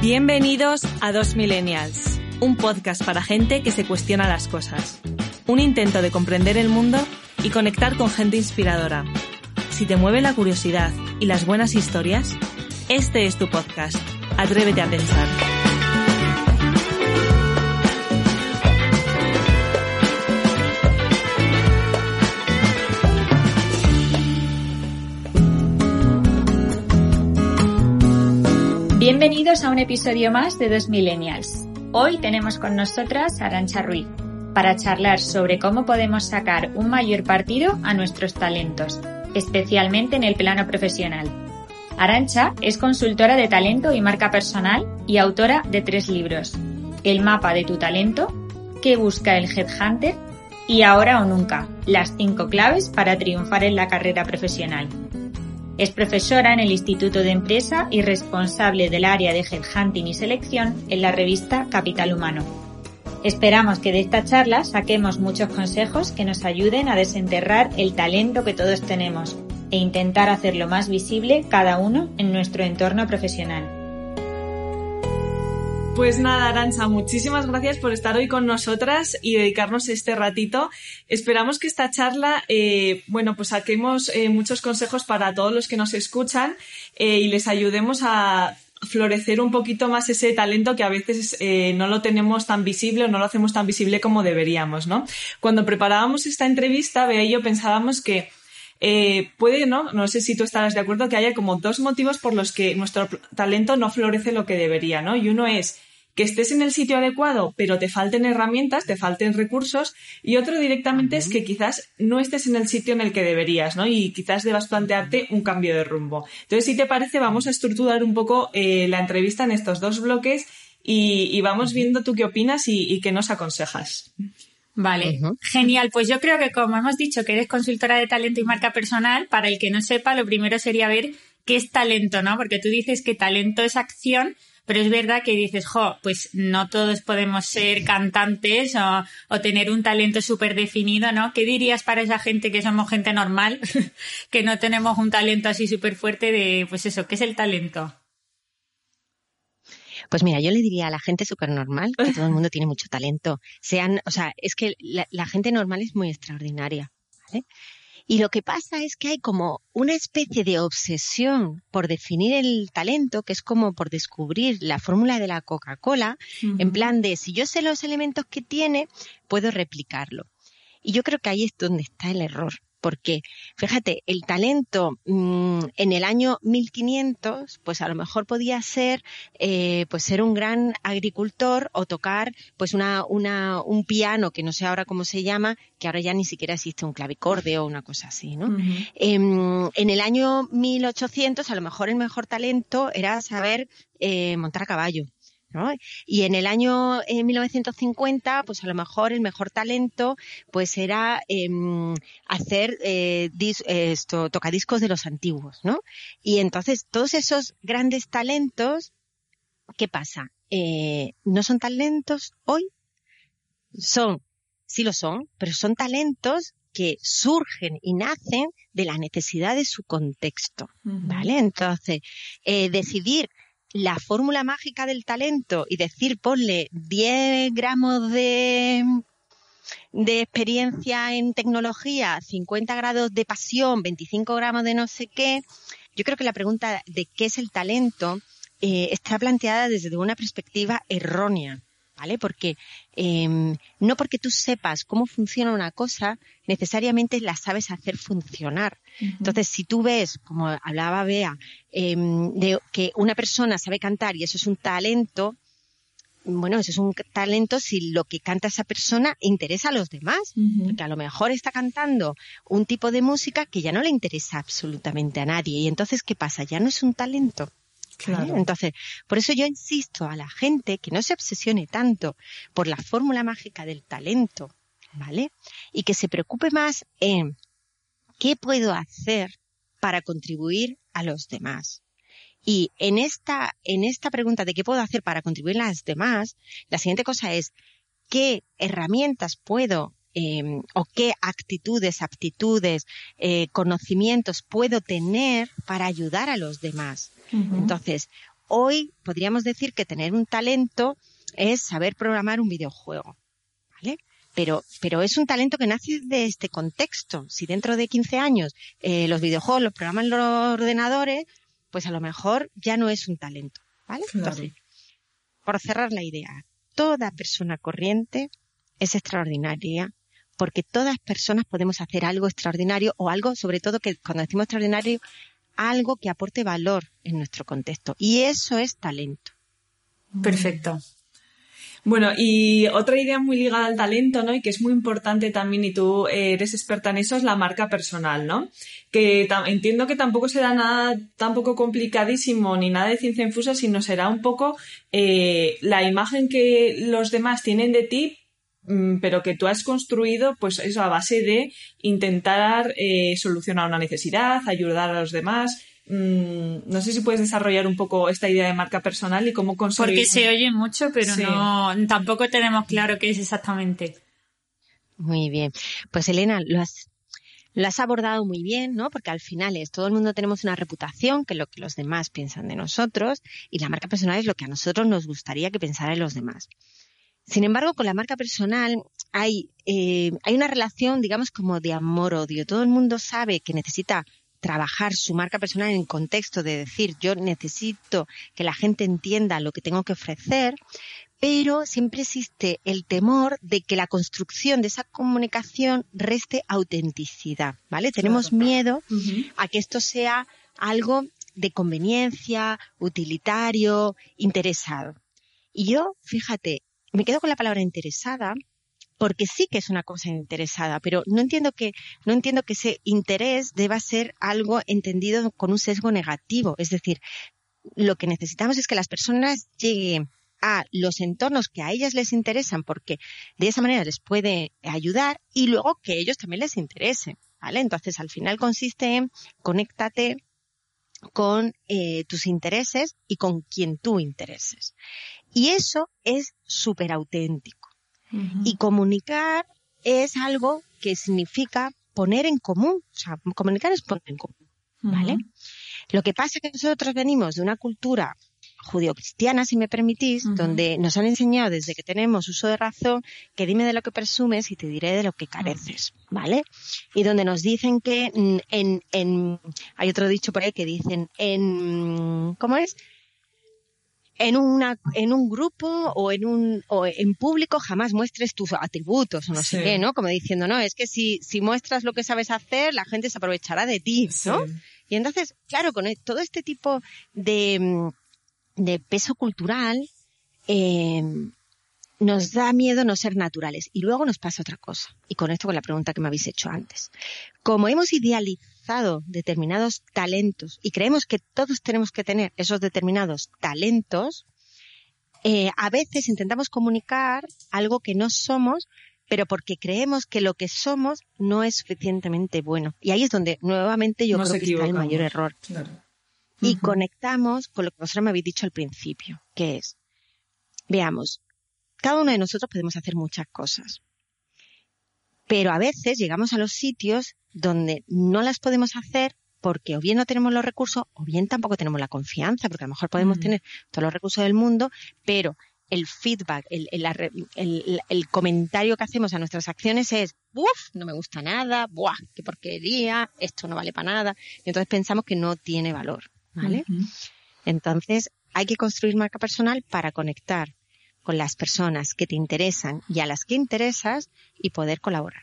[0.00, 4.98] Bienvenidos a Dos Millennials, un podcast para gente que se cuestiona las cosas.
[5.46, 6.96] Un intento de comprender el mundo
[7.44, 9.04] y conectar con gente inspiradora.
[9.68, 10.90] Si te mueve la curiosidad
[11.20, 12.34] y las buenas historias,
[12.88, 13.98] este es tu podcast.
[14.38, 15.49] Atrévete a pensar.
[29.00, 31.66] Bienvenidos a un episodio más de Dos Millennials.
[31.92, 34.06] Hoy tenemos con nosotras Arancha Ruiz
[34.52, 39.00] para charlar sobre cómo podemos sacar un mayor partido a nuestros talentos,
[39.34, 41.30] especialmente en el plano profesional.
[41.96, 46.52] Arancha es consultora de talento y marca personal y autora de tres libros,
[47.02, 48.30] El mapa de tu talento,
[48.82, 50.14] ¿Qué busca el Headhunter?
[50.68, 54.88] y Ahora o Nunca, las cinco claves para triunfar en la carrera profesional.
[55.80, 60.74] Es profesora en el Instituto de Empresa y responsable del área de Headhunting y Selección
[60.90, 62.44] en la revista Capital Humano.
[63.24, 68.44] Esperamos que de esta charla saquemos muchos consejos que nos ayuden a desenterrar el talento
[68.44, 69.38] que todos tenemos
[69.70, 73.79] e intentar hacerlo más visible cada uno en nuestro entorno profesional.
[76.00, 80.70] Pues nada, Arancha, muchísimas gracias por estar hoy con nosotras y dedicarnos este ratito.
[81.08, 85.76] Esperamos que esta charla, eh, bueno, pues saquemos eh, muchos consejos para todos los que
[85.76, 86.56] nos escuchan
[86.96, 91.36] eh, y les ayudemos a florecer un poquito más ese talento que a veces
[91.74, 95.04] no lo tenemos tan visible o no lo hacemos tan visible como deberíamos, ¿no?
[95.38, 98.30] Cuando preparábamos esta entrevista, Bea y yo pensábamos que
[99.36, 99.92] puede, ¿no?
[99.92, 102.74] No sé si tú estarás de acuerdo que haya como dos motivos por los que
[102.74, 103.06] nuestro
[103.36, 105.14] talento no florece lo que debería, ¿no?
[105.14, 105.78] Y uno es
[106.20, 110.60] que estés en el sitio adecuado, pero te falten herramientas, te falten recursos, y otro
[110.60, 113.86] directamente es que quizás no estés en el sitio en el que deberías, ¿no?
[113.86, 116.26] Y quizás debas plantearte un cambio de rumbo.
[116.42, 120.02] Entonces, si te parece, vamos a estructurar un poco eh, la entrevista en estos dos
[120.02, 120.46] bloques
[120.84, 124.12] y, vamos viendo tú qué opinas y, qué nos aconsejas.
[124.74, 125.88] Vale, genial.
[125.90, 129.26] Pues yo creo que como hemos dicho que eres consultora de talento y marca personal,
[129.28, 131.12] para el que no sepa, lo primero sería ver
[131.46, 132.36] qué es talento, ¿no?
[132.36, 134.36] Porque tú dices que talento es acción,
[134.70, 139.82] pero es verdad que dices, jo, pues no todos podemos ser cantantes o, tener un
[139.82, 141.32] talento súper definido, ¿no?
[141.34, 143.58] ¿Qué dirías para esa gente que somos gente normal,
[144.30, 147.92] que no tenemos un talento así súper fuerte de, pues eso, ¿qué es el talento?
[150.08, 152.68] Pues mira, yo le diría a la gente súper normal que todo el mundo tiene
[152.68, 153.40] mucho talento.
[153.60, 156.92] Sean, o sea, es que la, la gente normal es muy extraordinaria,
[157.26, 157.44] ¿vale?
[158.10, 162.68] Y lo que pasa es que hay como una especie de obsesión por definir el
[162.72, 167.32] talento, que es como por descubrir la fórmula de la Coca-Cola, en plan de si
[167.32, 168.88] yo sé los elementos que tiene,
[169.28, 170.24] puedo replicarlo.
[170.82, 172.54] Y yo creo que ahí es donde está el error.
[172.80, 173.22] Porque,
[173.56, 179.02] fíjate, el talento mm, en el año 1500, pues a lo mejor podía ser,
[179.38, 184.52] eh, pues ser un gran agricultor o tocar, pues una, una, un piano que no
[184.52, 187.82] sé ahora cómo se llama, que ahora ya ni siquiera existe un clavicorde o una
[187.82, 188.56] cosa así, ¿no?
[188.94, 193.68] Em, en el año 1800, a lo mejor el mejor talento era saber
[193.98, 195.04] eh, montar a caballo.
[196.06, 200.16] Y en el año 1950, pues a lo mejor el mejor talento,
[200.50, 201.94] pues era em,
[202.26, 203.30] hacer eh,
[203.66, 205.80] esto, tocadiscos de los antiguos, ¿no?
[206.22, 208.92] Y entonces todos esos grandes talentos,
[209.76, 210.30] ¿qué pasa?
[210.50, 212.68] Eh, no son talentos hoy,
[213.78, 214.22] son,
[214.66, 219.82] sí lo son, pero son talentos que surgen y nacen de la necesidad de su
[219.82, 221.38] contexto, ¿vale?
[221.38, 222.00] Entonces,
[222.44, 223.28] eh, decidir
[223.72, 228.84] la fórmula mágica del talento y decir ponle 10 gramos de,
[229.92, 235.42] de experiencia en tecnología, 50 grados de pasión, 25 gramos de no sé qué,
[235.94, 238.20] yo creo que la pregunta de qué es el talento
[238.60, 241.62] eh, está planteada desde una perspectiva errónea.
[242.00, 242.18] ¿Vale?
[242.18, 242.56] Porque
[242.96, 248.78] em, no porque tú sepas cómo funciona una cosa, necesariamente la sabes hacer funcionar.
[249.00, 251.36] Entonces, si tú ves, como hablaba Bea,
[251.70, 255.36] em, de que una persona sabe cantar y eso es un talento,
[256.24, 260.34] bueno, eso es un talento si lo que canta esa persona interesa a los demás,
[260.64, 262.14] porque a lo mejor está cantando
[262.48, 265.60] un tipo de música que ya no le interesa absolutamente a nadie.
[265.60, 266.44] Y entonces, ¿qué pasa?
[266.44, 267.50] Ya no es un talento.
[268.06, 268.72] Entonces,
[269.06, 272.16] por eso yo insisto a la gente que no se obsesione tanto
[272.54, 274.54] por la fórmula mágica del talento,
[274.92, 275.32] ¿vale?
[275.72, 277.36] Y que se preocupe más en
[278.18, 279.38] qué puedo hacer
[279.80, 281.82] para contribuir a los demás.
[282.42, 286.36] Y en esta, en esta pregunta de qué puedo hacer para contribuir a los demás,
[286.68, 287.52] la siguiente cosa es
[288.08, 292.84] qué herramientas puedo Em, o qué actitudes, aptitudes,
[293.16, 297.12] eh, conocimientos puedo tener para ayudar a los demás.
[297.30, 298.08] Entonces,
[298.48, 300.96] hoy podríamos decir que tener un talento
[301.36, 303.16] es saber programar un videojuego,
[303.76, 303.98] ¿vale?
[304.34, 307.26] Pero, pero es un talento que nace de este contexto.
[307.28, 311.24] Si dentro de 15 años eh, los videojuegos los programan los ordenadores,
[311.70, 314.04] pues a lo mejor ya no es un talento, ¿vale?
[314.12, 314.54] Entonces,
[315.44, 318.28] por cerrar la idea, toda persona corriente
[318.80, 319.92] es extraordinaria
[320.40, 324.98] porque todas personas podemos hacer algo extraordinario o algo, sobre todo que cuando decimos extraordinario,
[325.54, 327.94] algo que aporte valor en nuestro contexto.
[327.98, 329.32] Y eso es talento.
[330.22, 330.78] Perfecto.
[331.84, 334.32] Bueno, y otra idea muy ligada al talento, ¿no?
[334.32, 337.68] Y que es muy importante también, y tú eres experta en eso, es la marca
[337.68, 338.48] personal, ¿no?
[338.90, 344.08] Que entiendo que tampoco será nada tampoco complicadísimo ni nada de ciencia infusa, sino será
[344.08, 344.56] un poco
[344.90, 348.19] eh, la imagen que los demás tienen de ti, Mm,
[349.00, 351.52] pero que tú has construido, pues eso a base de
[351.82, 355.62] intentar eh, solucionar una necesidad, ayudar a los demás.
[355.86, 359.56] Mm, no sé si puedes desarrollar un poco esta idea de marca personal y cómo
[359.56, 359.94] conseguir.
[359.94, 363.96] Porque se oye mucho, pero no, tampoco tenemos claro qué es exactamente.
[364.96, 365.52] Muy bien.
[365.90, 366.90] Pues Elena, lo has,
[367.54, 368.90] lo has abordado muy bien, ¿no?
[368.90, 371.74] Porque al final es, todo el mundo tenemos una reputación, que es lo que los
[371.74, 375.50] demás piensan de nosotros, y la marca personal es lo que a nosotros nos gustaría
[375.50, 376.48] que pensaran los demás.
[377.30, 378.82] Sin embargo, con la marca personal
[379.12, 382.44] hay, eh, hay una relación, digamos, como de amor-odio.
[382.44, 384.04] Todo el mundo sabe que necesita
[384.40, 389.38] trabajar su marca personal en el contexto de decir yo necesito que la gente entienda
[389.38, 390.54] lo que tengo que ofrecer,
[391.20, 397.92] pero siempre existe el temor de que la construcción de esa comunicación reste autenticidad, ¿vale?
[397.92, 398.82] Tenemos miedo
[399.36, 400.26] a que esto sea
[400.58, 401.04] algo
[401.34, 404.94] de conveniencia, utilitario, interesado.
[405.52, 408.34] Y yo, fíjate, me quedo con la palabra interesada
[408.98, 411.72] porque sí que es una cosa interesada, pero no entiendo que
[412.04, 417.00] no entiendo que ese interés deba ser algo entendido con un sesgo negativo, es decir,
[417.76, 420.10] lo que necesitamos es que las personas lleguen
[420.42, 422.98] a los entornos que a ellas les interesan porque
[423.38, 427.60] de esa manera les puede ayudar y luego que ellos también les interesen, ¿vale?
[427.60, 429.10] Entonces al final consiste en
[429.42, 430.16] conéctate
[431.12, 434.74] con eh, tus intereses y con quien tú intereses.
[435.32, 437.68] Y eso es súper auténtico.
[438.44, 439.46] Y comunicar
[439.84, 442.82] es algo que significa poner en común.
[442.82, 444.36] O sea, comunicar es poner en común.
[444.82, 445.18] ¿Vale?
[445.90, 448.16] Lo que pasa es que nosotros venimos de una cultura
[448.62, 453.02] judio-cristiana, si me permitís, donde nos han enseñado desde que tenemos uso de razón
[453.34, 456.42] que dime de lo que presumes y te diré de lo que careces, ¿vale?
[456.94, 459.40] Y donde nos dicen que en, en,
[459.76, 462.76] hay otro dicho por ahí que dicen en, ¿cómo es?
[464.20, 469.30] En, una, en un grupo o en un o en público jamás muestres tus atributos
[469.30, 469.94] o no sé qué, ¿no?
[469.94, 473.16] Como diciendo, no, es que si, si muestras lo que sabes hacer, la gente se
[473.16, 474.44] aprovechará de ti, ¿no?
[474.88, 476.82] Y entonces, claro, con e, todo este tipo
[477.14, 477.88] de, mm,
[478.56, 479.88] de peso cultural,
[480.48, 481.02] eh,
[482.00, 483.68] nos da miedo no ser naturales.
[483.72, 484.88] Y luego nos pasa otra cosa.
[485.06, 486.90] Y con esto con la pregunta que me habéis hecho antes.
[487.42, 494.26] Como hemos idealizado determinados talentos y creemos que todos tenemos que tener esos determinados talentos,
[495.22, 498.66] eh, a veces intentamos comunicar algo que no somos,
[499.08, 502.74] pero porque creemos que lo que somos no es suficientemente bueno.
[502.80, 505.36] Y ahí es donde nuevamente yo creo que está el mayor error.
[506.40, 509.76] Y conectamos con lo que vosotros me habéis dicho al principio, que es,
[510.68, 511.20] veamos,
[511.80, 513.80] cada uno de nosotros podemos hacer muchas cosas.
[515.26, 519.96] Pero a veces llegamos a los sitios donde no las podemos hacer porque o bien
[519.96, 523.18] no tenemos los recursos o bien tampoco tenemos la confianza, porque a lo mejor podemos
[523.18, 523.20] mm.
[523.20, 524.70] tener todos los recursos del mundo,
[525.04, 525.36] pero
[525.70, 526.68] el feedback, el,
[527.88, 530.74] el, comentario que hacemos a nuestras acciones es, ¡Uf!
[530.74, 531.94] No me gusta nada, ¡buah!
[532.14, 533.10] ¡Qué porquería!
[533.18, 534.16] Esto no vale para nada.
[534.44, 536.64] Y entonces pensamos que no tiene valor, ¿vale?
[537.44, 540.54] Entonces hay que construir marca personal para conectar
[541.02, 545.22] con las personas que te interesan y a las que interesas y poder colaborar.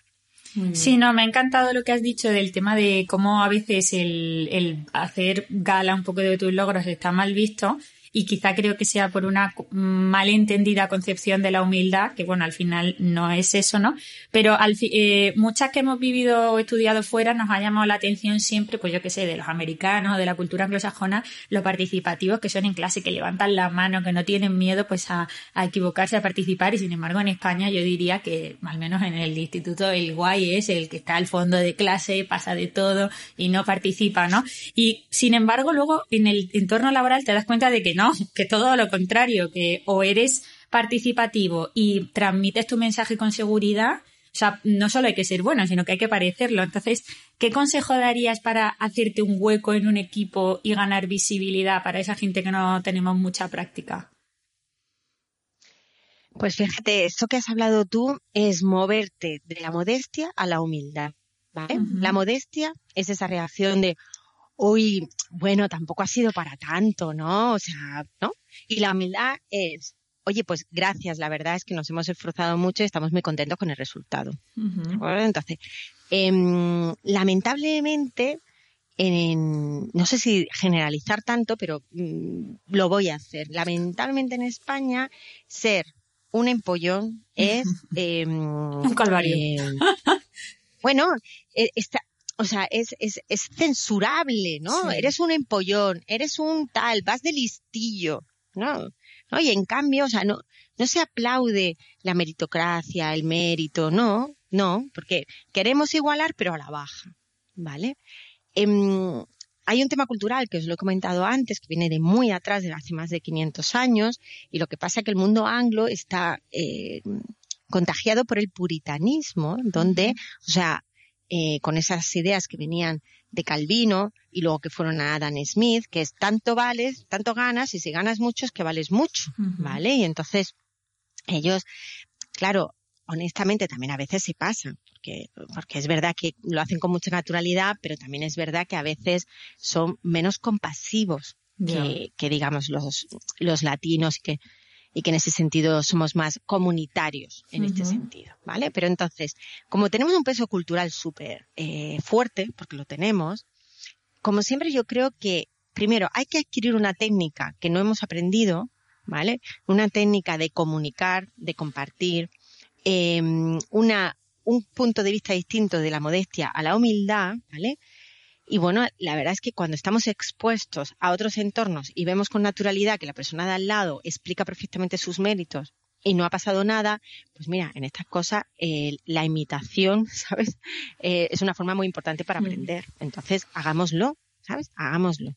[0.74, 3.94] Sí, no, me ha encantado lo que has dicho del tema de cómo a veces
[3.94, 7.78] el, el hacer gala un poco de tus logros está mal visto
[8.18, 12.52] y quizá creo que sea por una malentendida concepción de la humildad, que bueno, al
[12.52, 13.94] final no es eso, ¿no?
[14.32, 18.40] Pero al eh, muchas que hemos vivido o estudiado fuera nos ha llamado la atención
[18.40, 22.40] siempre, pues yo qué sé, de los americanos o de la cultura anglosajona, los participativos
[22.40, 25.28] que son en clase, que levantan la mano, que no tienen miedo pues a
[25.64, 29.38] equivocarse, a participar y sin embargo en España yo diría que al menos en el
[29.38, 33.50] instituto el guay es el que está al fondo de clase, pasa de todo y
[33.50, 34.44] no participa, ¿no?
[34.74, 38.46] Y sin embargo luego en el entorno laboral te das cuenta de que no, que
[38.46, 44.60] todo lo contrario, que o eres participativo y transmites tu mensaje con seguridad, o sea,
[44.64, 46.62] no solo hay que ser bueno, sino que hay que parecerlo.
[46.62, 47.04] Entonces,
[47.38, 52.16] ¿qué consejo darías para hacerte un hueco en un equipo y ganar visibilidad para esa
[52.16, 54.12] gente que no tenemos mucha práctica?
[56.38, 61.14] Pues fíjate, esto que has hablado tú es moverte de la modestia a la humildad.
[61.52, 61.80] ¿vale?
[61.96, 63.96] La modestia es esa reacción de,
[64.58, 67.54] uy, bueno, tampoco ha sido para tanto, ¿no?
[67.54, 68.32] O sea, ¿no?
[68.68, 69.96] Y la humildad es,
[70.26, 73.58] oye, pues gracias, la verdad es que nos hemos esforzado mucho y estamos muy contentos
[73.58, 74.32] con el resultado.
[74.56, 75.58] Entonces,
[76.10, 78.40] em, lamentablemente,
[78.98, 83.48] no sé si generalizar tanto, pero mm, lo voy a hacer.
[83.50, 85.10] Lamentablemente en España,
[85.48, 85.86] ser
[86.32, 87.66] un empollón es...
[87.96, 89.36] Em, un calvario.
[89.36, 89.78] Em,
[90.82, 91.08] bueno,
[91.54, 92.02] e, está,
[92.38, 94.92] o sea, es, es, es censurable, ¿no?
[94.92, 98.90] Eres un empollón, eres un tal, vas de listillo, ¿no?
[99.32, 99.40] ¿no?
[99.40, 100.40] Y en cambio, o sea, no,
[100.78, 106.70] no se aplaude la meritocracia, el mérito, no, no, porque queremos igualar, pero a la
[106.70, 107.12] baja,
[107.56, 107.98] ¿vale?
[108.54, 109.24] Em,
[109.66, 112.64] hay un tema cultural que os lo he comentado antes, que viene de muy atrás,
[112.64, 115.88] de hace más de 500 años, y lo que pasa es que el mundo anglo
[115.88, 117.02] está eh,
[117.70, 120.14] contagiado por el puritanismo, donde,
[120.48, 120.86] o sea,
[121.30, 125.86] eh, con esas ideas que venían de Calvino y luego que fueron a Adam Smith,
[125.90, 129.94] que es tanto vales, tanto ganas y si ganas mucho es que vales mucho, ¿vale?
[129.96, 130.56] Y entonces
[131.26, 131.64] ellos,
[132.32, 132.74] claro,
[133.08, 137.12] honestamente también a veces se pasa, porque, porque es verdad que lo hacen con mucha
[137.12, 139.26] naturalidad, pero también es verdad que a veces
[139.58, 143.08] son menos compasivos que, que digamos los,
[143.40, 144.40] los latinos que
[144.98, 148.72] y que en ese sentido somos más comunitarios en este sentido, ¿vale?
[148.72, 149.36] Pero entonces,
[149.70, 153.46] como tenemos un peso cultural súper eh, fuerte, porque lo tenemos,
[154.24, 158.72] como siempre yo creo que primero hay que adquirir una técnica que no hemos aprendido,
[159.06, 159.40] ¿vale?
[159.68, 162.32] Una técnica de comunicar, de compartir,
[162.84, 167.78] em, una, un punto de vista distinto de la modestia a la humildad, ¿vale?
[168.50, 172.42] Y bueno, la verdad es que cuando estamos expuestos a otros entornos y vemos con
[172.42, 176.64] naturalidad que la persona de al lado explica perfectamente sus méritos y no ha pasado
[176.64, 177.02] nada,
[177.36, 180.58] pues mira, en estas cosas eh, la imitación, ¿sabes?
[181.00, 182.46] Eh, es una forma muy importante para mm.
[182.46, 182.86] aprender.
[183.00, 184.72] Entonces, hagámoslo, ¿sabes?
[184.76, 185.36] Hagámoslo.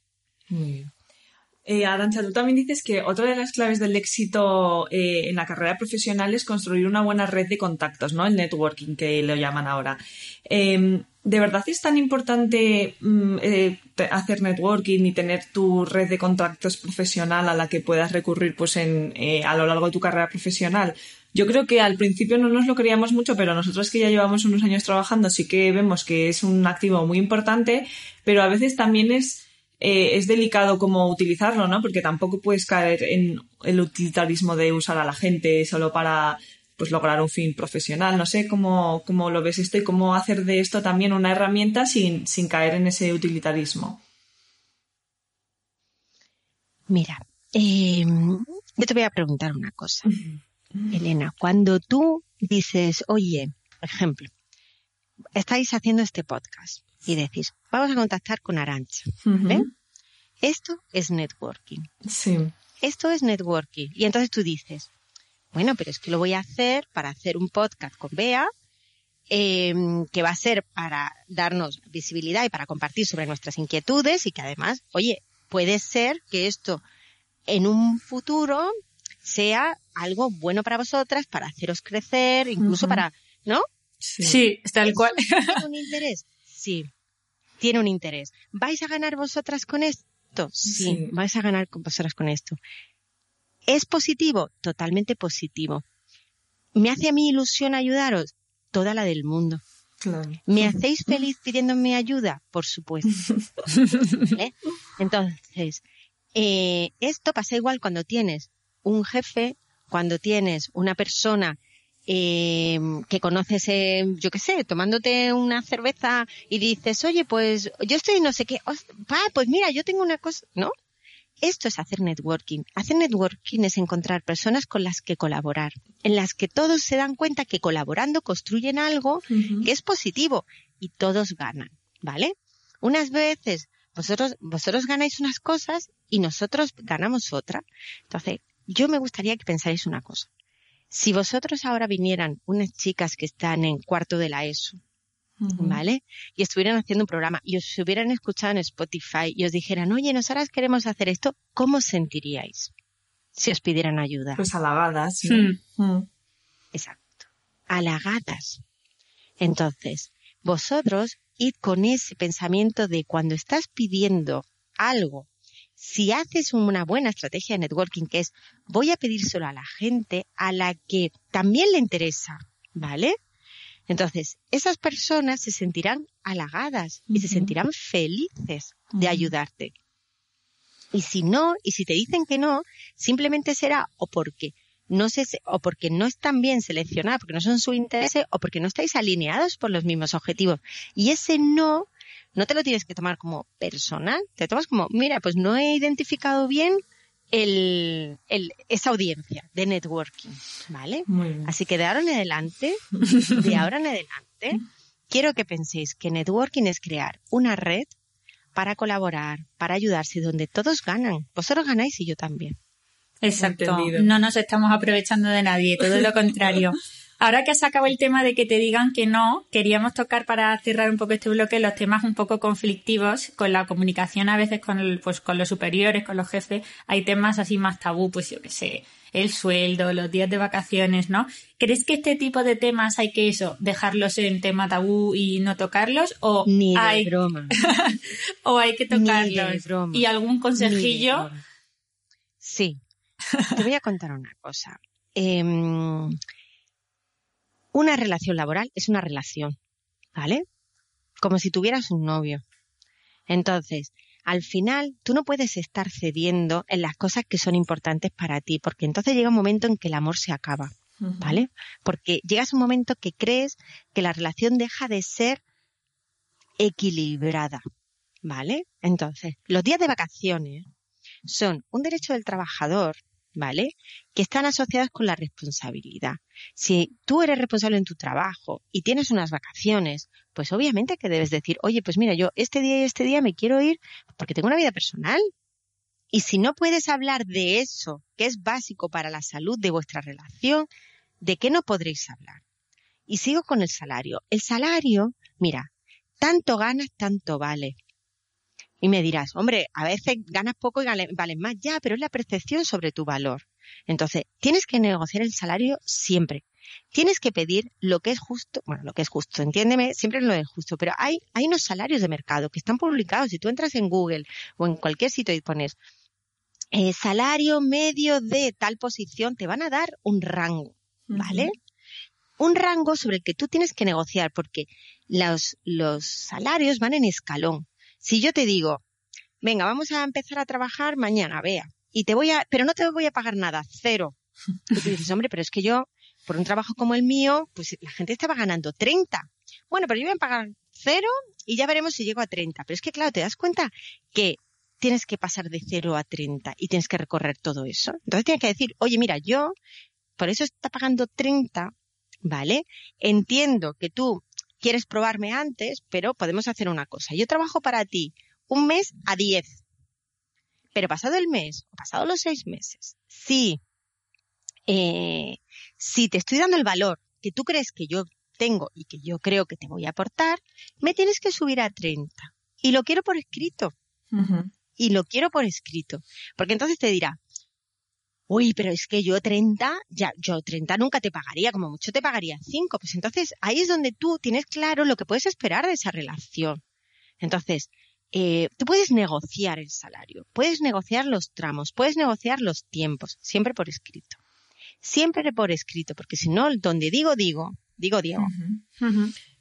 [1.62, 5.46] Eh, Arancha, tú también dices que otra de las claves del éxito eh, en la
[5.46, 8.26] carrera profesional es construir una buena red de contactos, ¿no?
[8.26, 9.98] El networking que lo llaman ahora.
[10.44, 13.78] Em, ¿De verdad es tan importante mm, eh,
[14.10, 18.76] hacer networking y tener tu red de contactos profesional a la que puedas recurrir pues
[18.76, 19.12] en,
[19.44, 20.94] a lo largo de tu carrera profesional?
[21.32, 24.44] Yo creo que al principio no nos lo creíamos mucho, pero nosotros que ya llevamos
[24.44, 27.86] unos años trabajando sí que vemos que es un activo muy importante,
[28.24, 29.46] pero a veces también es
[29.80, 31.80] eh, es delicado cómo utilizarlo, ¿no?
[31.80, 36.38] Porque tampoco puedes caer en el utilitarismo de usar a la gente solo para
[36.80, 38.16] pues lograr un fin profesional.
[38.16, 41.84] No sé cómo, cómo lo ves esto y cómo hacer de esto también una herramienta
[41.84, 44.00] sin, sin caer en ese utilitarismo.
[46.86, 47.18] Mira,
[47.52, 50.08] eh, yo te voy a preguntar una cosa.
[50.90, 54.30] Elena, cuando tú dices, oye, por ejemplo,
[55.34, 59.04] estáis haciendo este podcast y decís, vamos a contactar con Arancha.
[59.26, 59.76] ¿Ven?
[60.40, 61.82] Esto es networking.
[62.08, 62.38] Sí.
[62.80, 63.90] Esto es networking.
[63.92, 64.90] Y entonces tú dices,
[65.52, 68.46] bueno, pero es que lo voy a hacer para hacer un podcast con Bea,
[69.28, 74.32] em, que va a ser para darnos visibilidad y para compartir sobre nuestras inquietudes y
[74.32, 76.82] que además, oye, puede ser que esto
[77.46, 78.70] en un futuro
[79.22, 83.12] sea algo bueno para vosotras, para haceros crecer, incluso para,
[83.44, 83.62] ¿no?
[83.98, 85.12] Sí, está el cual.
[85.16, 86.26] ¿Tiene un interés?
[86.46, 86.84] Sí,
[87.58, 88.32] tiene un interés.
[88.50, 90.48] ¿Vais a ganar vosotras con esto?
[90.52, 92.56] Sí, vais a ganar con vosotras con esto.
[93.66, 94.50] ¿Es positivo?
[94.60, 95.84] Totalmente positivo.
[96.72, 98.34] ¿Me hace a mí ilusión ayudaros?
[98.70, 99.60] Toda la del mundo.
[99.98, 100.30] Claro.
[100.46, 102.42] ¿Me hacéis feliz pidiéndome ayuda?
[102.50, 103.34] Por supuesto.
[104.98, 105.82] Entonces,
[106.34, 108.50] eh, esto pasa igual cuando tienes
[108.82, 109.56] un jefe,
[109.88, 111.58] cuando tienes una persona
[112.06, 117.96] eh, que conoces, eh, yo qué sé, tomándote una cerveza y dices, oye, pues yo
[117.96, 118.58] estoy no sé qué,
[119.34, 120.70] pues mira, yo tengo una cosa, ¿no?
[121.40, 122.64] Esto es hacer networking.
[122.74, 127.16] Hacer networking es encontrar personas con las que colaborar, en las que todos se dan
[127.16, 130.44] cuenta que colaborando construyen algo que es positivo
[130.78, 131.70] y todos ganan,
[132.02, 132.34] ¿vale?
[132.80, 137.62] Unas veces vosotros, vosotros ganáis unas cosas y nosotros ganamos otra.
[138.02, 140.28] Entonces, yo me gustaría que pensáis una cosa.
[140.88, 144.78] Si vosotros ahora vinieran unas chicas que están en cuarto de la ESO,
[145.40, 146.04] ¿vale?
[146.36, 150.12] Y estuvieran haciendo un programa y os hubieran escuchado en Spotify y os dijeran, oye,
[150.12, 152.72] nosotras queremos hacer esto, ¿cómo os sentiríais
[153.32, 154.36] si os pidieran ayuda?
[154.36, 155.20] Pues halagadas.
[155.78, 156.02] Hmm.
[156.72, 157.26] Exacto.
[157.66, 158.62] Halagadas.
[159.36, 164.44] Entonces, vosotros id con ese pensamiento de cuando estás pidiendo
[164.76, 165.26] algo,
[165.74, 168.32] si haces una buena estrategia de networking, que es
[168.66, 172.38] voy a pedírselo a la gente a la que también le interesa,
[172.74, 173.14] ¿vale?
[173.90, 179.72] Entonces, esas personas se sentirán halagadas y se sentirán felices de ayudarte.
[180.92, 182.62] Y si no, y si te dicen que no,
[182.94, 184.54] simplemente será o porque
[184.86, 188.60] no sé, o porque no están bien seleccionados, porque no son su interés, o porque
[188.60, 190.60] no estáis alineados por los mismos objetivos.
[190.94, 191.88] Y ese no,
[192.32, 195.74] no te lo tienes que tomar como personal, te tomas como, mira, pues no he
[195.74, 196.76] identificado bien
[197.30, 200.30] el, el, esa audiencia de networking,
[200.68, 201.04] ¿vale?
[201.46, 204.60] Así que de ahora en adelante, de ahora en adelante,
[205.08, 207.84] quiero que penséis que networking es crear una red
[208.54, 211.28] para colaborar, para ayudarse, donde todos ganan.
[211.34, 212.58] Vosotros ganáis y yo también.
[213.20, 213.78] Exacto.
[214.02, 216.72] No nos estamos aprovechando de nadie, todo lo contrario.
[217.22, 220.58] Ahora que has sacado el tema de que te digan que no, queríamos tocar para
[220.58, 224.60] cerrar un poco este bloque los temas un poco conflictivos con la comunicación a veces
[224.60, 226.66] con, el, pues, con los superiores, con los jefes.
[226.86, 231.10] Hay temas así más tabú, pues yo qué sé, el sueldo, los días de vacaciones,
[231.10, 231.26] ¿no?
[231.58, 235.58] ¿Crees que este tipo de temas hay que eso, dejarlos en tema tabú y no
[235.58, 236.14] tocarlos?
[236.20, 237.04] O Ni de hay...
[237.04, 237.48] broma.
[238.44, 239.28] o hay que tocarlos.
[239.28, 239.94] Ni de broma.
[239.94, 241.30] ¿Y algún consejillo?
[242.38, 242.80] Sí.
[243.56, 244.80] Te voy a contar una cosa.
[245.16, 245.42] Eh,
[247.72, 249.58] una relación laboral es una relación,
[250.14, 250.44] ¿vale?
[251.20, 252.44] Como si tuvieras un novio.
[253.26, 253.92] Entonces,
[254.24, 258.58] al final, tú no puedes estar cediendo en las cosas que son importantes para ti,
[258.58, 261.50] porque entonces llega un momento en que el amor se acaba, ¿vale?
[261.82, 263.56] Porque llegas a un momento que crees
[263.94, 265.42] que la relación deja de ser
[266.58, 267.60] equilibrada,
[268.22, 268.66] ¿vale?
[268.82, 270.66] Entonces, los días de vacaciones
[271.24, 272.96] son un derecho del trabajador
[273.40, 273.70] ¿vale?
[274.14, 276.16] Que están asociadas con la responsabilidad.
[276.54, 281.30] Si tú eres responsable en tu trabajo y tienes unas vacaciones, pues obviamente que debes
[281.30, 283.80] decir, oye, pues mira, yo este día y este día me quiero ir
[284.16, 285.20] porque tengo una vida personal.
[286.12, 290.00] Y si no puedes hablar de eso, que es básico para la salud de vuestra
[290.00, 290.66] relación,
[291.18, 292.42] ¿de qué no podréis hablar?
[293.06, 294.20] Y sigo con el salario.
[294.28, 295.72] El salario, mira,
[296.18, 297.76] tanto ganas, tanto vale.
[298.80, 302.08] Y me dirás, hombre, a veces ganas poco y vales más, ya, pero es la
[302.08, 303.42] percepción sobre tu valor.
[303.86, 306.44] Entonces, tienes que negociar el salario siempre.
[306.90, 310.32] Tienes que pedir lo que es justo, bueno, lo que es justo, entiéndeme, siempre lo
[310.32, 313.30] es justo, pero hay, hay unos salarios de mercado que están publicados.
[313.30, 314.24] Si tú entras en Google
[314.56, 315.76] o en cualquier sitio y pones
[316.70, 321.50] eh, salario medio de tal posición, te van a dar un rango, ¿vale?
[322.38, 324.66] Un rango sobre el que tú tienes que negociar, porque
[325.08, 327.66] los, los salarios van en escalón.
[328.00, 328.82] Si yo te digo,
[329.40, 332.90] venga, vamos a empezar a trabajar mañana, vea, y te voy a, pero no te
[332.90, 334.16] voy a pagar nada, cero.
[334.70, 335.84] Y tú dices, hombre, pero es que yo,
[336.26, 339.20] por un trabajo como el mío, pues la gente estaba ganando 30.
[339.68, 341.08] Bueno, pero yo voy a pagar cero
[341.44, 342.64] y ya veremos si llego a 30.
[342.64, 343.70] Pero es que, claro, te das cuenta
[344.12, 344.36] que
[344.78, 347.92] tienes que pasar de cero a 30 y tienes que recorrer todo eso.
[348.06, 349.52] Entonces tienes que decir, oye, mira, yo,
[350.16, 351.68] por eso está pagando 30,
[352.20, 352.64] ¿vale?
[352.98, 354.22] Entiendo que tú
[354.60, 357.14] quieres probarme antes, pero podemos hacer una cosa.
[357.16, 358.14] Yo trabajo para ti
[358.46, 359.64] un mes a 10.
[360.72, 363.60] Pero pasado el mes, o pasado los seis meses, si,
[364.66, 365.38] eh,
[365.76, 368.04] si te estoy dando el valor que tú crees que yo
[368.38, 370.38] tengo y que yo creo que te voy a aportar,
[370.78, 372.08] me tienes que subir a 30.
[372.62, 373.70] Y lo quiero por escrito.
[374.76, 375.98] Y lo quiero por escrito.
[376.36, 377.18] Porque entonces te dirá,
[378.30, 382.00] uy, pero es que yo 30, ya, yo 30 nunca te pagaría, como mucho te
[382.00, 382.78] pagaría 5.
[382.78, 386.62] Pues entonces ahí es donde tú tienes claro lo que puedes esperar de esa relación.
[387.18, 387.70] Entonces,
[388.12, 393.52] eh, tú puedes negociar el salario, puedes negociar los tramos, puedes negociar los tiempos, siempre
[393.52, 394.16] por escrito.
[394.80, 398.26] Siempre por escrito, porque si no, donde digo, digo, digo Diego.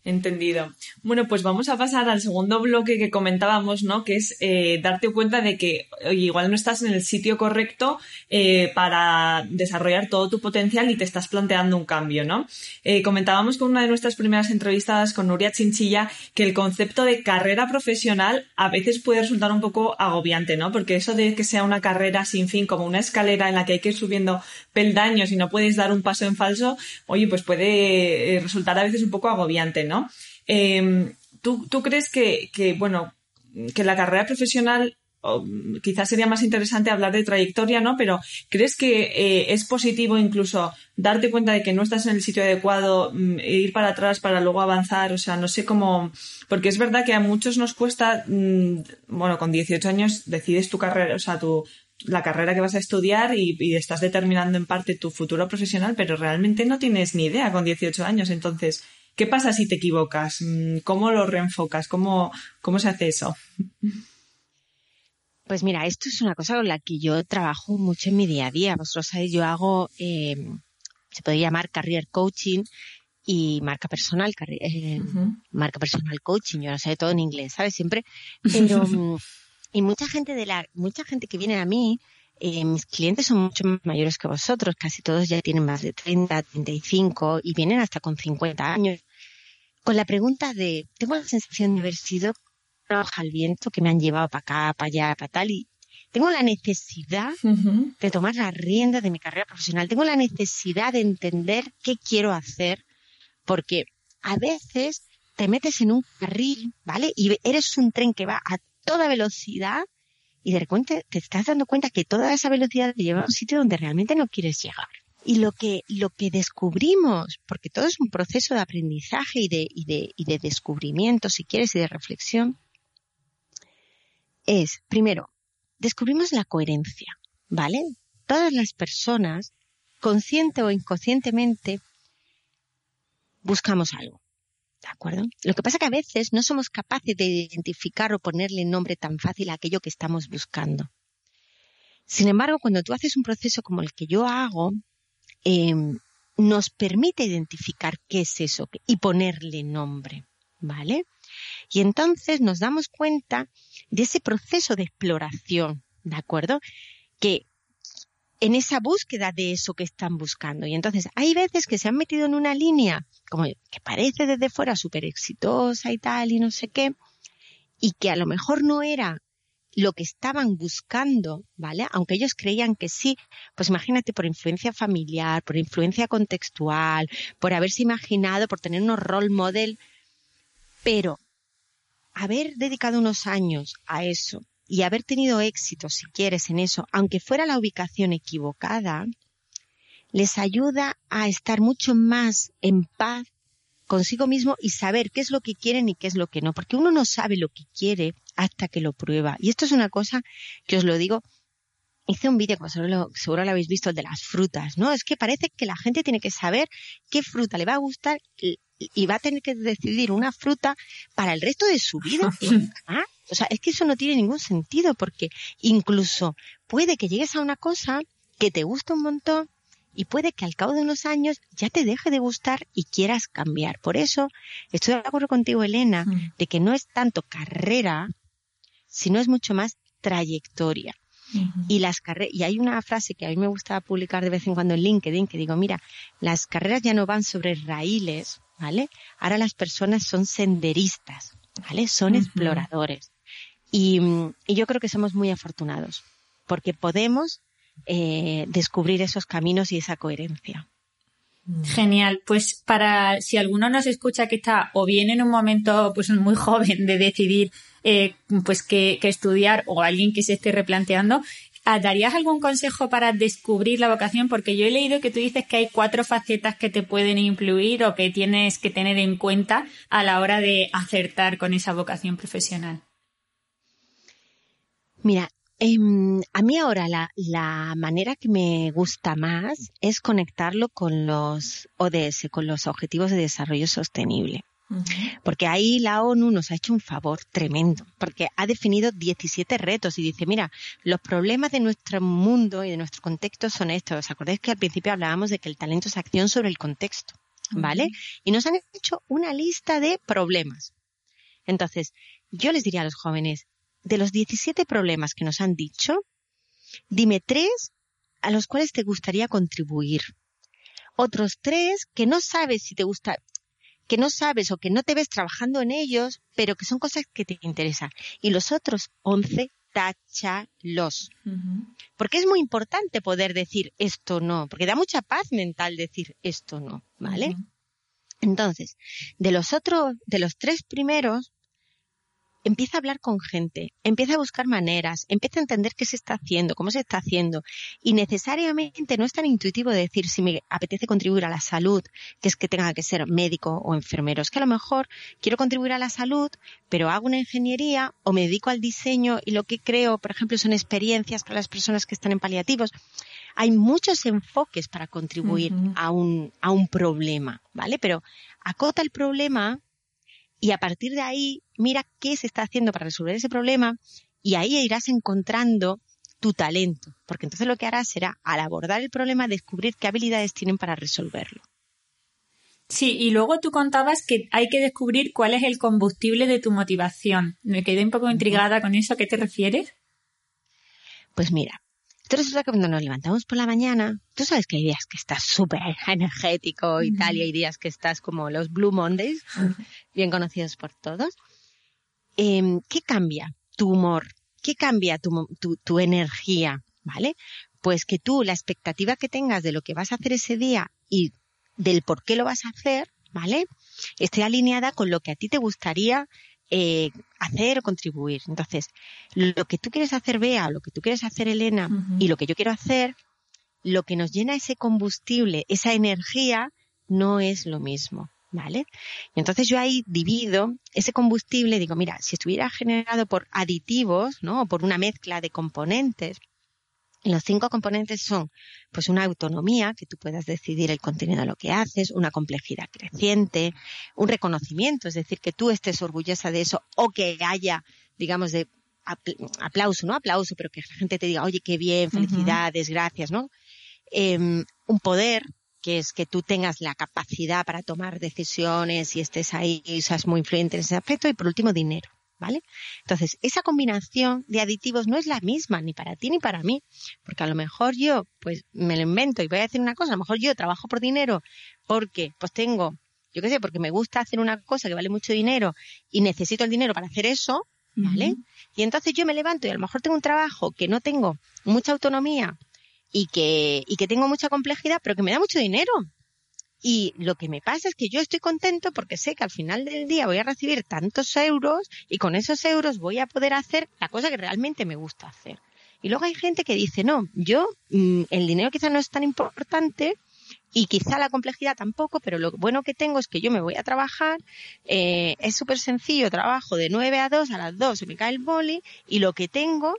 [0.06, 0.72] Entendido.
[1.04, 4.06] Bueno, pues vamos a pasar al segundo bloque que comentábamos, ¿no?
[4.06, 8.72] Que es eh, darte cuenta de que igual no estás en el sitio correcto eh,
[8.74, 12.48] para desarrollar todo tu potencial y te estás planteando un cambio, ¿no?
[12.86, 17.22] Eh, comentábamos con una de nuestras primeras entrevistadas con Nuria Chinchilla que el concepto de
[17.22, 20.72] carrera profesional a veces puede resultar un poco agobiante, ¿no?
[20.72, 23.74] Porque eso de que sea una carrera sin fin, como una escalera en la que
[23.74, 27.44] hay que ir subiendo peldaños y no puedes dar un paso en falso, oye, pues
[27.44, 29.89] puede resultar a veces un poco agobiante.
[30.46, 33.14] Em, ¿tú, ¿tú, crees que, bueno,
[33.74, 34.96] que la carrera profesional
[35.84, 37.96] quizás sería más interesante hablar de trayectoria, ¿no?
[37.98, 42.22] Pero ¿crees que eh, es positivo incluso darte cuenta de que no estás en el
[42.22, 45.12] sitio adecuado mm, e ir para atrás para luego avanzar?
[45.12, 46.14] O sea, no sé cómo...
[46.48, 50.78] Porque es verdad que a muchos nos cuesta, mm, bueno, con 18 años decides tu
[50.78, 51.66] carrera, o sea, tu,
[52.06, 56.16] la carrera que vas a estudiar y, estás determinando en parte tu futuro profesional, pero
[56.16, 58.30] realmente no tienes ni idea con 18 años.
[58.30, 58.84] Entonces,
[59.20, 60.38] ¿Qué pasa si te equivocas?
[60.40, 61.90] Mm, ¿Cómo lo reenfocas?
[61.90, 63.36] ¿Cómo, cómo se hace eso?
[65.46, 68.48] Pues mira, esto es una cosa con la que yo trabajo mucho en mi día
[68.48, 68.78] a día.
[68.78, 70.38] Vosotros sabéis, yo hago, eh,
[71.12, 72.64] se puede llamar career coaching
[73.26, 75.02] y marca personal, eh,
[75.52, 77.76] marca personal coaching, yo no sé todo en inglés, ¿sabes?
[77.76, 78.06] Siempre.
[78.54, 79.18] Pero, mm,
[79.74, 82.00] y mucha gente de la, mucha gente que viene a mí,
[82.40, 85.92] eh, mis clientes son mucho más mayores que vosotros, casi todos ya tienen más de
[85.92, 89.04] 30, 35 y vienen hasta con 50 años
[89.90, 92.34] con la pregunta de, tengo la sensación de haber sido
[92.88, 95.68] roja al viento, que me han llevado para acá, para allá, para tal, y
[96.12, 101.02] tengo la necesidad de tomar la rienda de mi carrera profesional, tengo la necesidad de
[101.02, 102.86] entender qué quiero hacer,
[103.46, 103.86] porque
[104.22, 107.12] a veces te metes en un carril, ¿vale?
[107.16, 109.82] Y eres un tren que va a toda velocidad
[110.44, 113.32] y de repente te estás dando cuenta que toda esa velocidad te lleva a un
[113.32, 114.86] sitio donde realmente no quieres llegar.
[115.30, 119.68] Y lo que, lo que descubrimos, porque todo es un proceso de aprendizaje y de,
[119.70, 122.58] y de, y de descubrimiento, si quieres, y de reflexión,
[124.48, 125.30] es, primero,
[125.78, 127.16] descubrimos la coherencia,
[127.48, 127.78] ¿vale?
[128.26, 129.54] Todas las personas,
[130.00, 131.80] consciente o inconscientemente,
[133.44, 134.20] buscamos algo.
[134.82, 135.26] ¿De acuerdo?
[135.44, 138.96] Lo que pasa es que a veces no somos capaces de identificar o ponerle nombre
[138.96, 140.90] tan fácil a aquello que estamos buscando.
[142.08, 144.72] Sin embargo, cuando tú haces un proceso como el que yo hago,
[145.44, 145.74] eh,
[146.38, 150.26] nos permite identificar qué es eso y ponerle nombre,
[150.60, 151.06] ¿vale?
[151.72, 153.50] Y entonces nos damos cuenta
[153.90, 156.60] de ese proceso de exploración, ¿de acuerdo?
[157.20, 157.46] Que
[158.40, 160.66] en esa búsqueda de eso que están buscando.
[160.66, 164.50] Y entonces hay veces que se han metido en una línea como que parece desde
[164.50, 166.94] fuera súper exitosa y tal y no sé qué,
[167.80, 169.22] y que a lo mejor no era
[169.80, 171.88] lo que estaban buscando, ¿vale?
[171.92, 173.18] Aunque ellos creían que sí,
[173.56, 177.08] pues imagínate por influencia familiar, por influencia contextual,
[177.40, 179.80] por haberse imaginado, por tener unos role model,
[180.84, 181.20] pero
[182.14, 187.20] haber dedicado unos años a eso y haber tenido éxito, si quieres, en eso, aunque
[187.20, 189.06] fuera la ubicación equivocada,
[190.12, 193.26] les ayuda a estar mucho más en paz
[193.88, 196.54] consigo mismo y saber qué es lo que quieren y qué es lo que no,
[196.54, 199.36] porque uno no sabe lo que quiere hasta que lo prueba.
[199.38, 200.22] Y esto es una cosa
[200.66, 201.22] que os lo digo,
[202.08, 204.94] hice un vídeo, como seguro lo, seguro lo habéis visto, el de las frutas, ¿no?
[204.94, 206.70] Es que parece que la gente tiene que saber
[207.10, 208.58] qué fruta le va a gustar y,
[209.08, 210.78] va a tener que decidir una fruta
[211.16, 212.32] para el resto de su vida.
[212.88, 213.04] ¿Ah?
[213.30, 215.28] O sea, es que eso no tiene ningún sentido porque
[215.60, 218.00] incluso puede que llegues a una cosa
[218.40, 219.50] que te gusta un montón,
[219.94, 223.28] y puede que al cabo de unos años ya te deje de gustar y quieras
[223.28, 223.80] cambiar.
[223.80, 224.30] Por eso
[224.72, 226.34] estoy de acuerdo contigo, Elena, mm.
[226.38, 228.08] de que no es tanto carrera,
[228.90, 230.94] sino es mucho más trayectoria.
[231.68, 234.48] Y las carreras, y hay una frase que a mí me gusta publicar de vez
[234.48, 235.80] en cuando en LinkedIn que digo, mira,
[236.20, 238.90] las carreras ya no van sobre raíles, ¿vale?
[239.20, 241.88] Ahora las personas son senderistas, ¿vale?
[241.88, 243.12] Son exploradores.
[243.72, 244.02] Y,
[244.48, 246.04] y yo creo que somos muy afortunados
[246.48, 247.42] porque podemos
[247.86, 250.68] eh, descubrir esos caminos y esa coherencia.
[251.64, 252.22] Genial.
[252.26, 256.36] Pues para si alguno nos escucha que está o bien en un momento pues muy
[256.46, 257.52] joven de decidir
[257.84, 261.22] eh, pues qué, estudiar o alguien que se esté replanteando,
[261.66, 264.28] ¿darías algún consejo para descubrir la vocación?
[264.28, 267.84] Porque yo he leído que tú dices que hay cuatro facetas que te pueden influir
[267.84, 272.18] o que tienes que tener en cuenta a la hora de acertar con esa vocación
[272.18, 272.82] profesional.
[275.02, 275.30] Mira,
[275.62, 281.68] Em, a mí ahora la, la, manera que me gusta más es conectarlo con los
[281.76, 284.46] ODS, con los Objetivos de Desarrollo Sostenible.
[285.24, 289.98] Porque ahí la ONU nos ha hecho un favor tremendo, porque ha definido 17 retos
[289.98, 290.52] y dice, mira,
[290.84, 293.98] los problemas de nuestro mundo y de nuestro contexto son estos.
[293.98, 297.16] ¿Os acordáis que al principio hablábamos de que el talento es acción sobre el contexto?
[297.52, 297.90] ¿Vale?
[298.24, 300.72] Y nos han hecho una lista de problemas.
[301.48, 301.94] Entonces,
[302.30, 303.48] yo les diría a los jóvenes,
[303.84, 305.98] de los 17 problemas que nos han dicho,
[306.90, 307.72] dime tres
[308.22, 310.02] a los cuales te gustaría contribuir.
[310.96, 313.18] Otros tres que no sabes si te gusta,
[313.88, 317.06] que no sabes o que no te ves trabajando en ellos, pero que son cosas
[317.14, 317.90] que te interesan.
[318.22, 321.10] Y los otros 11, táchalos.
[321.96, 326.60] Porque es muy importante poder decir esto no, porque da mucha paz mental decir esto
[326.60, 327.36] no, ¿vale?
[328.22, 328.78] Entonces,
[329.18, 331.32] de los otros, de los tres primeros,
[332.44, 336.16] empieza a hablar con gente, empieza a buscar maneras, empieza a entender qué se está
[336.16, 337.44] haciendo, cómo se está haciendo.
[337.82, 341.84] Y necesariamente no es tan intuitivo decir si me apetece contribuir a la salud,
[342.22, 344.22] que es que tenga que ser médico o enfermero.
[344.22, 344.88] Es que a lo mejor
[345.22, 346.30] quiero contribuir a la salud,
[346.70, 350.38] pero hago una ingeniería o me dedico al diseño y lo que creo, por ejemplo,
[350.38, 352.72] son experiencias para las personas que están en paliativos.
[353.36, 357.80] hay muchos enfoques para contribuir a, un, a un problema, ¿vale?
[357.80, 358.04] Pero
[358.44, 359.60] acota el problema
[360.40, 363.78] y a partir de ahí mira qué se está haciendo para resolver ese problema
[364.22, 365.80] y ahí irás encontrando
[366.20, 370.34] tu talento, porque entonces lo que harás será, al abordar el problema, descubrir qué habilidades
[370.34, 371.42] tienen para resolverlo.
[372.68, 376.52] Sí, y luego tú contabas que hay que descubrir cuál es el combustible de tu
[376.52, 377.38] motivación.
[377.42, 378.94] Me quedé un poco intrigada con eso.
[378.94, 379.74] ¿A qué te refieres?
[381.16, 381.64] Pues mira,
[382.04, 384.98] esto resulta que cuando nos levantamos por la mañana, tú sabes que hay días que
[384.98, 389.24] estás súper energético y tal, y hay días que estás como los Blue Mondays,
[390.00, 391.16] bien conocidos por todos.
[392.16, 394.08] Em, ¿Qué cambia tu humor?
[394.42, 395.28] ¿Qué cambia tu,
[395.64, 396.64] tu energía?
[396.84, 397.16] ¿Vale?
[397.62, 400.72] Pues que tú, la expectativa que tengas de lo que vas a hacer ese día
[400.90, 401.12] y
[401.58, 403.46] del por qué lo vas a hacer, ¿vale?
[404.00, 406.08] Esté alineada con lo que a ti te gustaría
[406.50, 408.22] eh, hacer o contribuir.
[408.28, 408.68] Entonces,
[409.14, 412.26] lo que tú quieres hacer, Bea, lo que tú quieres hacer, Elena, y lo que
[412.26, 412.96] yo quiero hacer,
[413.64, 416.50] lo que nos llena ese combustible, esa energía,
[416.88, 418.10] no es lo mismo.
[418.32, 418.66] ¿Vale?
[419.16, 424.44] Y entonces yo ahí divido ese combustible, digo, mira, si estuviera generado por aditivos, ¿no?
[424.44, 426.20] O por una mezcla de componentes,
[427.04, 428.30] los cinco componentes son,
[428.72, 432.68] pues, una autonomía, que tú puedas decidir el contenido de lo que haces, una complejidad
[432.70, 433.54] creciente,
[433.96, 437.64] un reconocimiento, es decir, que tú estés orgullosa de eso o que haya,
[437.98, 438.48] digamos, de
[439.40, 443.30] aplauso, no aplauso, pero que la gente te diga, oye, qué bien, felicidades, gracias, ¿no?
[443.92, 445.24] Em, un poder,
[445.62, 450.08] que es que tú tengas la capacidad para tomar decisiones y estés ahí y seas
[450.08, 451.08] muy influyente en ese aspecto.
[451.08, 451.90] Y por último, dinero.
[452.20, 452.44] ¿vale?
[452.84, 456.62] Entonces, esa combinación de aditivos no es la misma ni para ti ni para mí,
[457.04, 459.94] porque a lo mejor yo, pues me lo invento y voy a decir una cosa,
[459.94, 461.22] a lo mejor yo trabajo por dinero
[461.66, 462.76] porque, pues tengo,
[463.14, 465.56] yo qué sé, porque me gusta hacer una cosa que vale mucho dinero
[465.90, 468.16] y necesito el dinero para hacer eso, ¿vale?
[468.56, 471.18] Y entonces yo me levanto y a lo mejor tengo un trabajo que no tengo
[471.46, 472.38] mucha autonomía
[472.92, 475.72] y que, y que tengo mucha complejidad, pero que me da mucho dinero.
[476.62, 479.64] Y lo que me pasa es que yo estoy contento porque sé que al final
[479.64, 483.70] del día voy a recibir tantos euros y con esos euros voy a poder hacer
[483.80, 485.40] la cosa que realmente me gusta hacer.
[485.82, 489.04] Y luego hay gente que dice, no, yo, mm, el dinero quizá no es tan
[489.04, 489.96] importante
[490.54, 493.56] y quizá la complejidad tampoco, pero lo bueno que tengo es que yo me voy
[493.56, 494.20] a trabajar,
[494.66, 498.12] eh, es súper sencillo, trabajo de 9 a 2, a las 2 se me cae
[498.12, 499.76] el boli y lo que tengo,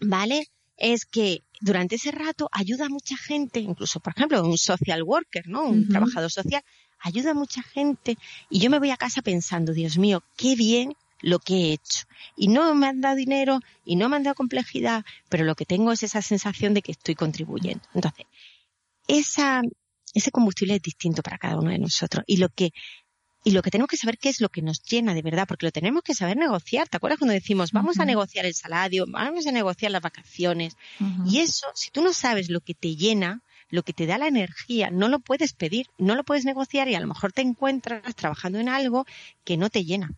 [0.00, 0.46] ¿vale?
[0.80, 5.46] Es que durante ese rato ayuda a mucha gente, incluso, por ejemplo, un social worker,
[5.46, 5.66] ¿no?
[5.66, 6.62] Un trabajador social,
[6.98, 8.16] ayuda a mucha gente
[8.48, 12.06] y yo me voy a casa pensando, Dios mío, qué bien lo que he hecho.
[12.34, 15.66] Y no me han dado dinero y no me han dado complejidad, pero lo que
[15.66, 17.82] tengo es esa sensación de que estoy contribuyendo.
[17.94, 18.26] Entonces,
[19.06, 19.62] esa,
[20.14, 22.24] ese combustible es distinto para cada uno de nosotros.
[22.26, 22.70] Y lo que
[23.42, 25.66] y lo que tenemos que saber qué es lo que nos llena de verdad, porque
[25.66, 26.88] lo tenemos que saber negociar.
[26.88, 30.76] ¿Te acuerdas cuando decimos, vamos a negociar el salario, vamos a negociar las vacaciones?
[31.26, 34.26] Y eso, si tú no sabes lo que te llena, lo que te da la
[34.26, 38.14] energía, no lo puedes pedir, no lo puedes negociar y a lo mejor te encuentras
[38.14, 39.06] trabajando en algo
[39.44, 40.12] que no te llena.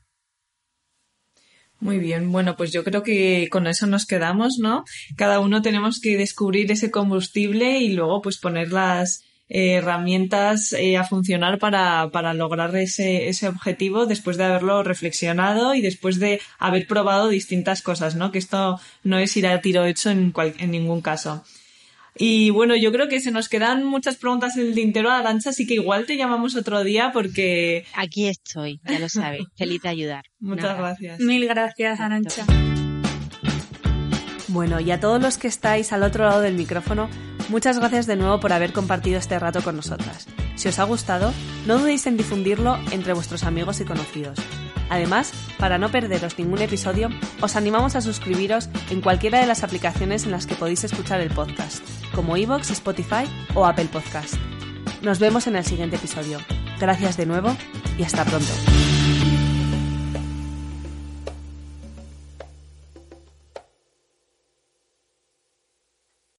[1.78, 4.84] Muy bien, bueno, pues yo creo que con eso nos quedamos, ¿no?
[5.16, 11.04] Cada uno tenemos que descubrir ese combustible y luego pues poner las, herramientas eh, a
[11.04, 16.86] funcionar para, para lograr ese, ese objetivo después de haberlo reflexionado y después de haber
[16.86, 18.32] probado distintas cosas, ¿no?
[18.32, 21.44] Que esto no es ir a tiro hecho en, en ningún caso.
[22.16, 25.66] Y bueno, yo creo que se nos quedan muchas preguntas en el tintero, Arancha, así
[25.66, 27.86] que igual te llamamos otro día porque...
[27.94, 29.42] Aquí estoy, ya lo sabes.
[29.56, 30.24] Feliz de ayudar.
[30.38, 31.20] Muchas gracias.
[31.20, 32.44] Mil gracias, Arancha.
[34.48, 37.08] Bueno, y a todos los que estáis al otro lado del micrófono,
[37.48, 40.26] muchas gracias de nuevo por haber compartido este rato con nosotras.
[40.56, 41.32] Si os ha gustado,
[41.66, 44.38] no dudéis en difundirlo entre vuestros amigos y conocidos.
[44.90, 47.08] Además, para no perderos ningún episodio,
[47.40, 51.30] os animamos a suscribiros en cualquiera de las aplicaciones en las que podéis escuchar el
[51.30, 51.82] podcast,
[52.14, 53.24] como iVoox, Spotify
[53.54, 54.34] o Apple Podcast.
[55.00, 56.38] Nos vemos en el siguiente episodio.
[56.78, 57.56] Gracias de nuevo
[57.98, 58.91] y hasta pronto.